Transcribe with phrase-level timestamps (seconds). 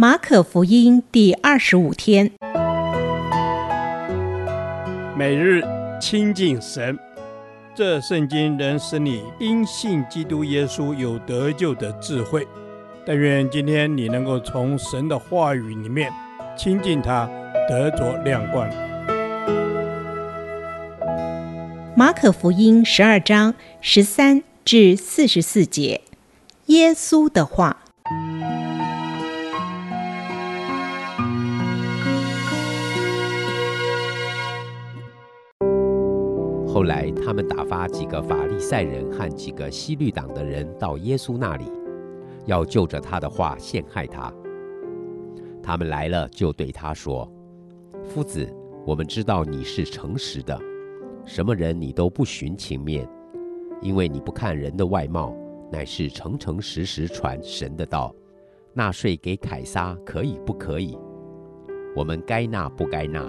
[0.00, 2.30] 马可福音第二十五天，
[5.16, 5.60] 每日
[6.00, 6.96] 亲近神，
[7.74, 12.46] 这圣经能使你因信基督耶稣有得救的智慧。
[13.04, 16.12] 但愿今天你能够从神的话语里面
[16.56, 17.28] 亲近他，
[17.68, 18.70] 得着亮光。
[21.96, 26.02] 马可福音十二章十三至四十四节，
[26.66, 27.78] 耶稣的话。
[36.78, 41.64] 后来，他们打发几个法利赛人和几个西律党的人到耶稣那里，
[42.46, 44.32] 要就着他的话陷害他。
[45.60, 47.28] 他们来了，就对他说
[48.06, 48.48] ：“夫子，
[48.86, 50.56] 我们知道你是诚实的，
[51.24, 53.08] 什么人你都不徇情面，
[53.82, 55.34] 因为你不看人的外貌，
[55.72, 58.14] 乃是诚诚实实传神的道。
[58.72, 60.96] 纳税给凯撒可以不可以？
[61.96, 63.28] 我们该纳不该纳？”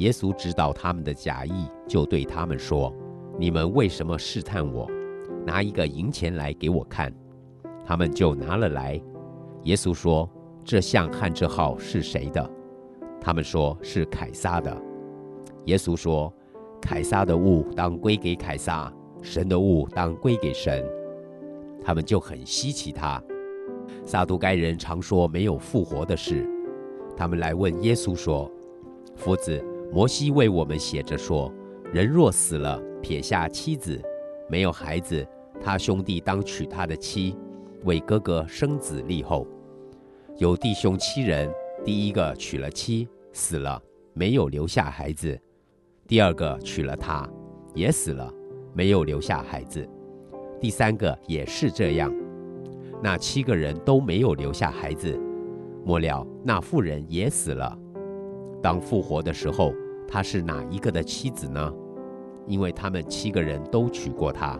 [0.00, 2.90] 耶稣知道他们的假意，就对他们说
[3.38, 4.90] ：“你们为什么试探我？
[5.44, 7.12] 拿一个银钱来给我看。”
[7.84, 8.98] 他们就拿了来。
[9.64, 10.28] 耶稣说
[10.64, 12.50] ：“这像和这号是谁的？”
[13.20, 14.74] 他们说是凯撒的。
[15.66, 16.32] 耶稣说
[16.80, 20.82] ：“凯撒的物当归给凯撒，神的物当归给神。”
[21.84, 23.22] 他们就很稀奇他。
[24.06, 26.48] 撒都该人常说没有复活的事。
[27.14, 28.50] 他们来问耶稣说
[29.14, 29.62] ：“夫子。”
[29.92, 31.52] 摩西为我们写着说：
[31.92, 34.00] 人若死了，撇下妻子，
[34.48, 35.26] 没有孩子，
[35.60, 37.36] 他兄弟当娶他的妻，
[37.84, 39.46] 为哥哥生子立后。
[40.36, 41.52] 有弟兄七人，
[41.84, 43.82] 第一个娶了妻，死了，
[44.14, 45.36] 没有留下孩子；
[46.06, 47.28] 第二个娶了她，
[47.74, 48.32] 也死了，
[48.72, 49.82] 没有留下孩子；
[50.60, 52.14] 第三个也是这样。
[53.02, 55.18] 那七个人都没有留下孩子，
[55.84, 57.76] 末了那妇人也死了。
[58.62, 59.72] 当复活的时候，
[60.06, 61.72] 他是哪一个的妻子呢？
[62.46, 64.58] 因为他们七个人都娶过她。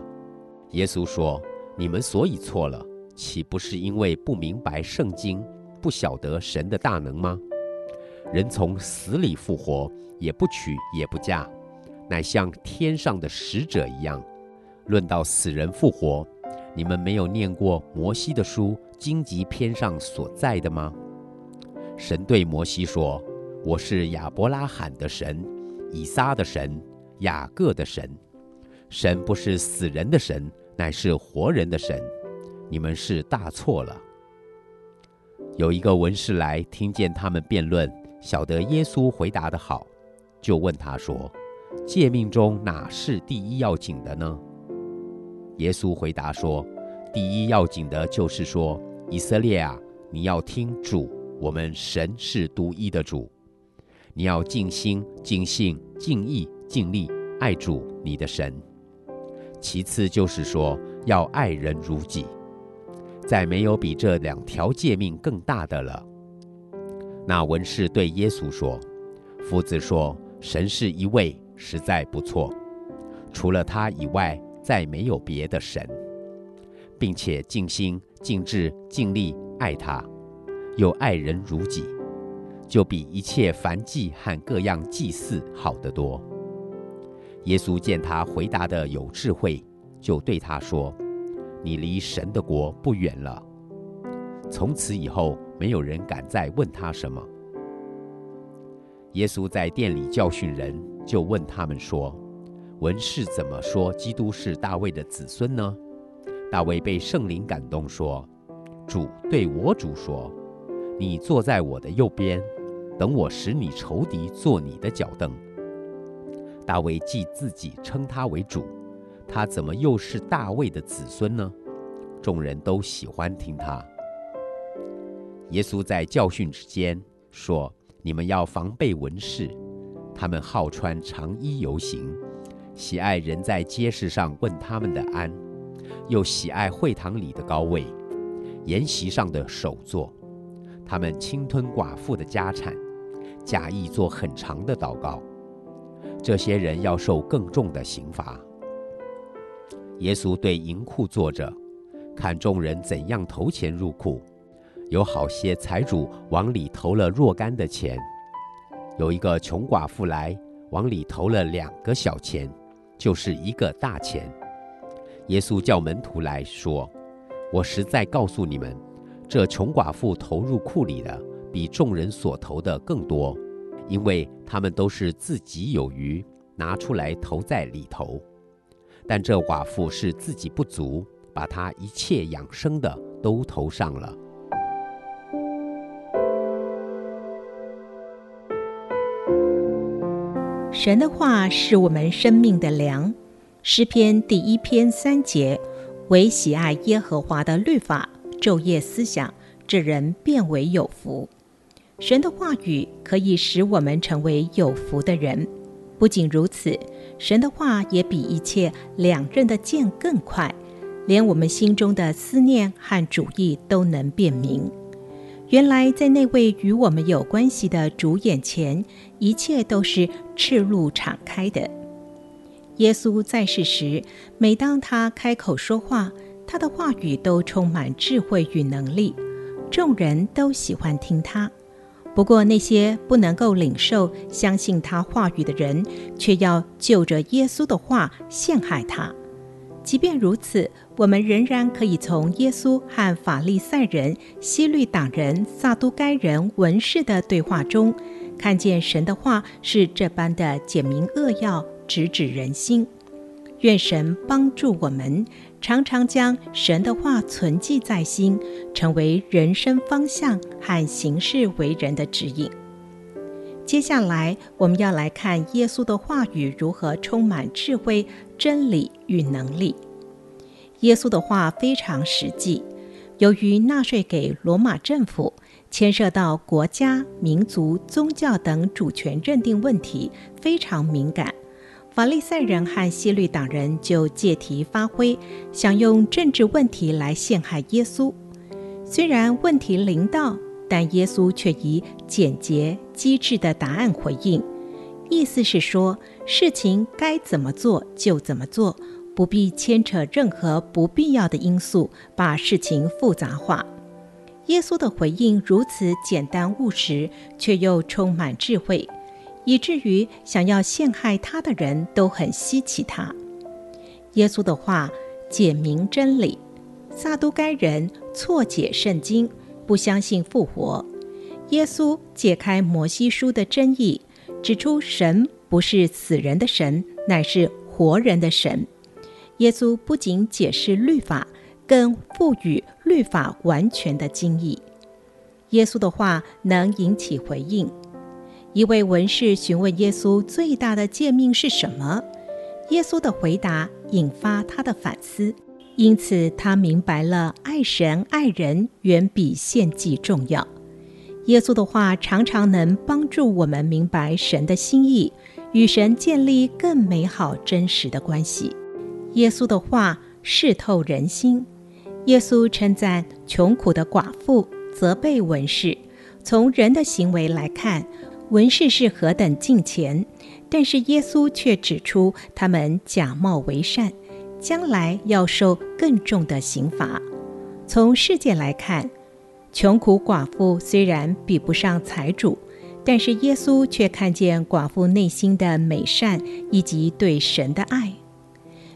[0.71, 1.41] 耶稣说
[1.75, 2.83] ：“你们所以错了，
[3.15, 5.43] 岂不是因为不明白圣经，
[5.81, 7.37] 不晓得神的大能吗？
[8.31, 11.49] 人从死里复活，也不娶也不嫁，
[12.09, 14.23] 乃像天上的使者一样。
[14.85, 16.25] 论到死人复活，
[16.73, 20.93] 你们没有念过摩西的书荆棘篇上所载的吗？
[21.97, 23.21] 神对摩西说。”
[23.63, 25.45] 我是亚伯拉罕的神，
[25.91, 26.81] 以撒的神，
[27.19, 28.09] 雅各的神。
[28.89, 32.01] 神不是死人的神，乃是活人的神。
[32.69, 33.95] 你们是大错了。
[35.57, 37.87] 有一个文士来，听见他们辩论，
[38.19, 39.85] 晓得耶稣回答的好，
[40.41, 41.31] 就问他说
[41.85, 44.39] ：“诫命中哪是第一要紧的呢？”
[45.57, 46.65] 耶稣回答说
[47.13, 49.79] ：“第一要紧的就是说，以色列啊，
[50.09, 51.07] 你要听主，
[51.39, 53.31] 我们神是独一的主。”
[54.13, 58.53] 你要尽心、尽性、尽意、尽力爱主你的神。
[59.59, 62.25] 其次就是说，要爱人如己。
[63.27, 66.05] 再没有比这两条诫命更大的了。
[67.27, 68.79] 那文士对耶稣说
[69.39, 72.51] ：“夫子说神是一位，实在不错。
[73.31, 75.87] 除了他以外，再没有别的神，
[76.97, 80.03] 并且尽心、尽志、尽力爱他，
[80.75, 81.85] 又爱人如己。”
[82.71, 86.21] 就比一切燔祭和各样祭祀好得多。
[87.43, 89.61] 耶稣见他回答得有智慧，
[89.99, 90.95] 就对他说
[91.61, 93.43] ：“你离神的国不远了。”
[94.49, 97.21] 从此以后，没有人敢再问他什么。
[99.15, 100.73] 耶稣在殿里教训人，
[101.05, 102.17] 就问他们说
[102.79, 105.75] ：“文士怎么说基督是大卫的子孙呢？”
[106.49, 108.25] 大卫被圣灵感动说
[108.87, 110.31] ：“主对我主说，
[110.97, 112.41] 你坐在我的右边。”
[113.01, 115.33] 等我使你仇敌做你的脚凳。
[116.67, 118.63] 大卫既自己称他为主，
[119.27, 121.51] 他怎么又是大卫的子孙呢？
[122.21, 123.83] 众人都喜欢听他。
[125.49, 127.73] 耶稣在教训之间说
[128.03, 129.49] ：“你们要防备文士，
[130.13, 132.07] 他们好穿长衣游行，
[132.75, 135.33] 喜爱人在街市上问他们的安，
[136.07, 137.83] 又喜爱会堂里的高位，
[138.65, 140.13] 筵席上的首座。
[140.85, 142.75] 他们侵吞寡妇的家产。”
[143.43, 145.21] 假意做很长的祷告，
[146.23, 148.39] 这些人要受更重的刑罚。
[149.99, 151.51] 耶稣对银库坐着，
[152.15, 154.21] 看众人怎样投钱入库，
[154.89, 157.97] 有好些财主往里投了若干的钱，
[158.97, 160.37] 有一个穷寡妇来
[160.71, 162.49] 往里投了两个小钱，
[162.97, 164.31] 就是一个大钱。
[165.27, 166.89] 耶稣叫门徒来说
[167.53, 168.75] ：“我实在告诉你们。”
[169.29, 171.17] 这穷寡妇投入库里的
[171.51, 173.37] 比众人所投的更多，
[173.87, 176.23] 因为他们都是自己有余，
[176.55, 178.21] 拿出来投在里头。
[179.07, 184.15] 但这寡妇是自己不足，把她一切养生的都投上了。
[190.71, 193.13] 神的话是我们生命的粮。
[193.61, 195.59] 诗篇第一篇三节：
[196.07, 198.09] 唯喜爱耶和华的律法，
[198.39, 199.31] 昼夜思想，
[199.67, 201.29] 这人便为有福。
[202.01, 205.47] 神的话语可以使我们成为有福的人。
[205.99, 206.77] 不仅如此，
[207.19, 210.51] 神的话也比一切两刃的剑更快，
[211.05, 214.69] 连我们心中的思念和主意都能辨明。
[215.49, 218.83] 原来，在那位与我们有关系的主眼前，
[219.19, 221.69] 一切都是赤露敞开的。
[222.77, 224.01] 耶稣在世时，
[224.39, 226.11] 每当他开口说话，
[226.47, 229.13] 他的话语都充满智慧与能力，
[229.69, 231.51] 众人都喜欢听他。
[232.13, 235.85] 不过，那些不能够领受、相信他话语的人，
[236.17, 239.13] 却要就着耶稣的话陷害他。
[239.83, 247.93] 即便如此，我们仍然可以从耶稣和法利赛人、希律党人、撒都该人、文士的对话中，
[248.37, 252.85] 看见神的话是这般的简明扼要、直指人心。
[253.61, 255.25] 愿神帮助我们，
[255.61, 258.39] 常常将神的话存记在心，
[258.73, 262.49] 成为人生方向和行事为人的指引。
[263.63, 268.05] 接下来，我们要来看耶稣的话语如何充满智慧、
[268.39, 269.75] 真理与能力。
[270.79, 272.63] 耶稣的话非常实际，
[273.19, 275.31] 由于纳税给罗马政府，
[275.69, 281.31] 牵涉到国家、民族、宗教等主权认定问题，非常敏感。
[282.01, 285.15] 法利赛人和希律党人就借题发挥，
[285.51, 288.11] 想用政治问题来陷害耶稣。
[288.83, 290.35] 虽然问题临到，
[290.67, 294.41] 但耶稣却以简洁机智的答案回应，
[295.11, 295.95] 意思是说，
[296.25, 298.75] 事情该怎么做就怎么做，
[299.15, 303.63] 不必牵扯任何不必要的因素，把事情复杂化。
[304.47, 307.07] 耶稣的回应如此简单务实，
[307.37, 308.89] 却又充满智慧。
[309.45, 313.13] 以至于想要陷害他的人都很稀奇他。
[314.13, 314.89] 耶稣的话
[315.29, 316.37] 简明真理，
[316.89, 319.29] 撒都该人错解圣经，
[319.65, 320.85] 不相信复活。
[321.49, 323.99] 耶稣解开摩西书的真意，
[324.41, 328.65] 指出神不是死人的神，乃是活人的神。
[329.37, 331.27] 耶稣不仅解释律法，
[331.65, 334.61] 更赋予律法完全的精义。
[335.49, 337.69] 耶稣的话能引起回应。
[338.53, 342.03] 一位文士询问耶稣最大的诫命是什么？
[342.69, 345.33] 耶稣的回答引发他的反思，
[345.77, 350.45] 因此他明白了爱神爱人远比献祭重要。
[351.27, 355.13] 耶稣的话常常能帮助我们明白神的心意，
[355.53, 358.53] 与神建立更美好真实的关系。
[359.13, 361.45] 耶稣的话识透人心。
[362.07, 365.77] 耶稣称赞穷苦的寡妇，责备文士。
[366.23, 367.85] 从人的行为来看，
[368.31, 370.05] 文士是何等敬虔，
[370.49, 373.91] 但是耶稣却指出他们假冒为善，
[374.39, 377.01] 将来要受更重的刑罚。
[377.67, 378.89] 从世界来看，
[379.51, 382.37] 穷苦寡妇虽然比不上财主，
[382.85, 386.17] 但是耶稣却看见寡妇内心的美善
[386.51, 387.91] 以及对神的爱。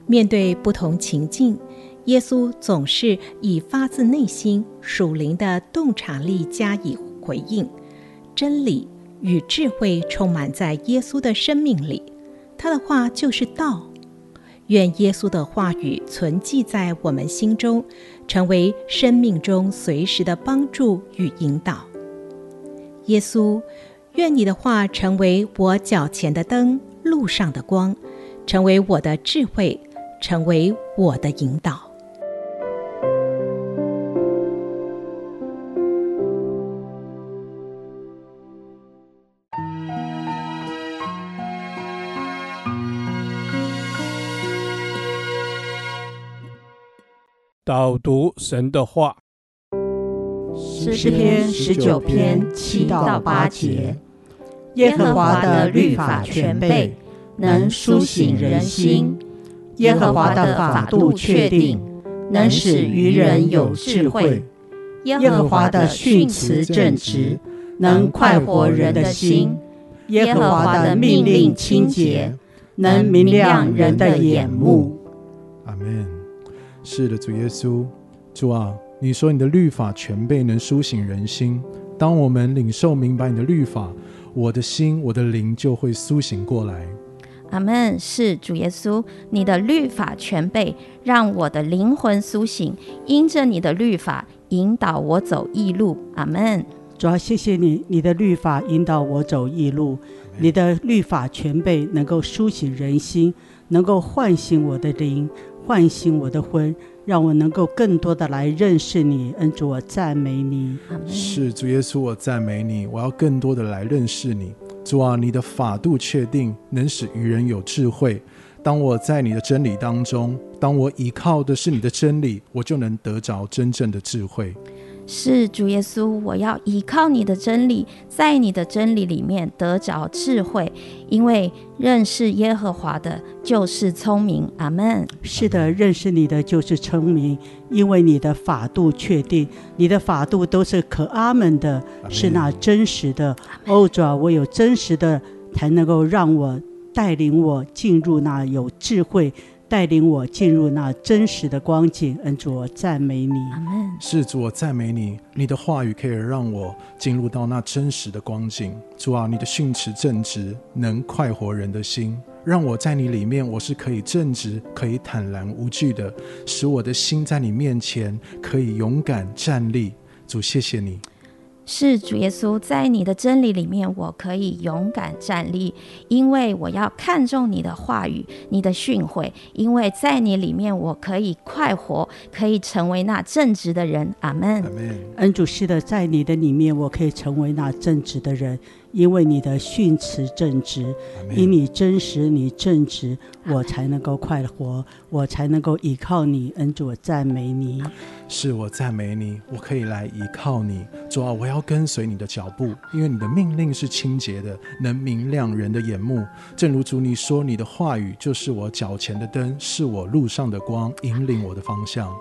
[0.05, 1.57] 面对不同情境，
[2.05, 7.65] 耶稣总是以发自内心属灵的洞察力加以回应，
[8.35, 8.85] 真理。
[9.25, 12.03] 与智慧充满在耶稣的生命里，
[12.55, 13.89] 他的话就是道。
[14.67, 17.83] 愿耶稣的话语存记在我们心中，
[18.27, 21.85] 成为生命中随时的帮助与引导。
[23.07, 23.59] 耶稣，
[24.13, 27.95] 愿你的话成为我脚前的灯，路上的光，
[28.45, 29.79] 成为我的智慧，
[30.21, 31.84] 成为我的引导。
[47.65, 49.17] 导读神的话，
[50.55, 53.95] 诗篇十九篇七到八节。
[54.75, 56.95] 耶和华的律法全备，
[57.37, 59.15] 能苏醒人心；
[59.77, 61.81] 耶和华的法度确定，
[62.31, 64.43] 能使愚人有智慧；
[65.05, 67.39] 耶和华的训词正直，
[67.79, 69.57] 能快活人的心；
[70.09, 72.35] 耶和华的命令清洁，
[72.75, 74.99] 能明亮人的眼目。
[75.65, 76.14] 阿门。
[76.87, 77.83] 是的，主耶稣，
[78.31, 81.59] 主啊，你说你的律法全备，能苏醒人心。
[81.97, 83.91] 当我们领受明白你的律法，
[84.35, 86.85] 我的心、我的灵就会苏醒过来。
[87.49, 87.99] 阿门。
[87.99, 92.75] 是主耶稣，你的律法全备，让我的灵魂苏醒，
[93.07, 95.97] 因着你的律法引导我走义路。
[96.13, 96.63] 阿门。
[96.99, 99.97] 主要谢谢你，你的律法引导我走义路，
[100.37, 103.33] 你的律法全备，能够苏醒人心，
[103.69, 105.27] 能够唤醒我的灵，
[105.65, 106.75] 唤醒我的魂。
[107.05, 110.75] 让我能够更多的来认识你，恩主，我赞美你。
[111.05, 112.87] 是主耶稣，我赞美你。
[112.87, 114.55] 我要更多的来认识你。
[114.83, 118.19] 主啊，你的法度确定，能使愚人有智慧。
[118.63, 124.55] 当我在你的真理当中，当我依靠的是你的真理，我就能得着真正的智慧。
[125.07, 130.71] 是主耶稣，我要依靠你的真理，在你的真理里面得着智慧，
[131.09, 134.49] 因为认识耶和华的就是聪明。
[134.57, 135.07] 阿门。
[135.21, 137.37] 是的，认识你的就是聪明，
[137.69, 139.47] 因为你的法度确定，
[139.77, 143.35] 你的法度都是可阿门的，是那真实的。
[143.67, 145.21] 哦，主啊，我有真实的，
[145.53, 146.59] 才能够让我
[146.93, 149.31] 带领我进入那有智慧。
[149.67, 153.33] 带领我进入那真实的光景，恩主，我赞美你。
[153.33, 153.97] 阿。
[153.99, 155.19] 是主，我赞美你。
[155.33, 158.75] 你的话语可以让我进入到那真实的光景。
[158.97, 162.17] 主啊，你的训词正直，能快活人的心。
[162.43, 166.13] 让我在你里面，我是可以正直，可以坦然无惧的，
[166.45, 169.93] 使我的心在你面前可以勇敢站立。
[170.27, 170.99] 主，谢谢你。
[171.65, 175.73] 是主耶稣，在你的真理里面，我可以勇敢站立，
[176.07, 184.13] 因为我要看重你的话语、你的训诲，因为在你里面，我可以快活，可以成为那正直的人。
[184.19, 184.61] 阿门。
[184.63, 184.97] 阿门。
[185.17, 188.57] 恩主是的，在你的里面，我可以成为那正直的人。
[188.91, 190.95] 因为你的训词正直，
[191.35, 193.17] 因你真实，你正直，
[193.49, 196.53] 我才能够快活，我才能够依靠你。
[196.55, 197.83] 恩主，我赞美你。
[198.27, 200.85] 是我赞美你，我可以来依靠你。
[201.09, 206.25] 主啊，我要跟随你的脚步，因为你的命令是清洁的，能明亮人的眼目。
[206.55, 212.11] 正如主你说，你的话语就是我脚前的灯，是我路上的光，引领我的方向。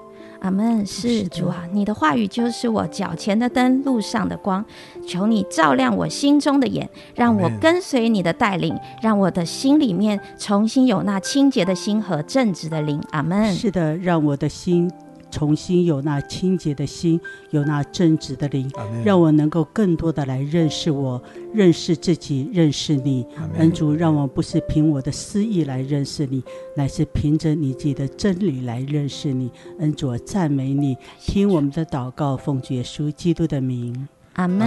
[0.40, 4.62] 阿门，是主啊，你的话语就是我脚前的灯，路上的光。
[5.06, 13.02] 求你照亮我心中的眼，让我跟随你的带领，让我的心里面重新有那清洁的心和正直的灵。
[13.12, 13.54] 阿门。
[13.54, 14.90] 是的，让我的心。
[15.34, 18.70] 重新有那清洁的心，有那正直的灵，
[19.04, 21.20] 让我能够更多的来认识我，
[21.52, 23.26] 认识自己，认识你。
[23.58, 26.40] 恩主，让我不是凭我的私意来认识你，
[26.76, 29.50] 乃是凭着你自己的真理来认识你。
[29.80, 34.08] 恩主，我赞美你，听我们的祷告，奉主耶稣基督的名。
[34.34, 34.64] 阿门。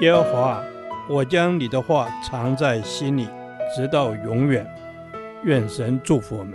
[0.00, 0.62] 耶和华，
[1.08, 3.26] 我将你的话藏在心里，
[3.74, 4.64] 直到永远。
[5.42, 6.54] 愿神祝福我们。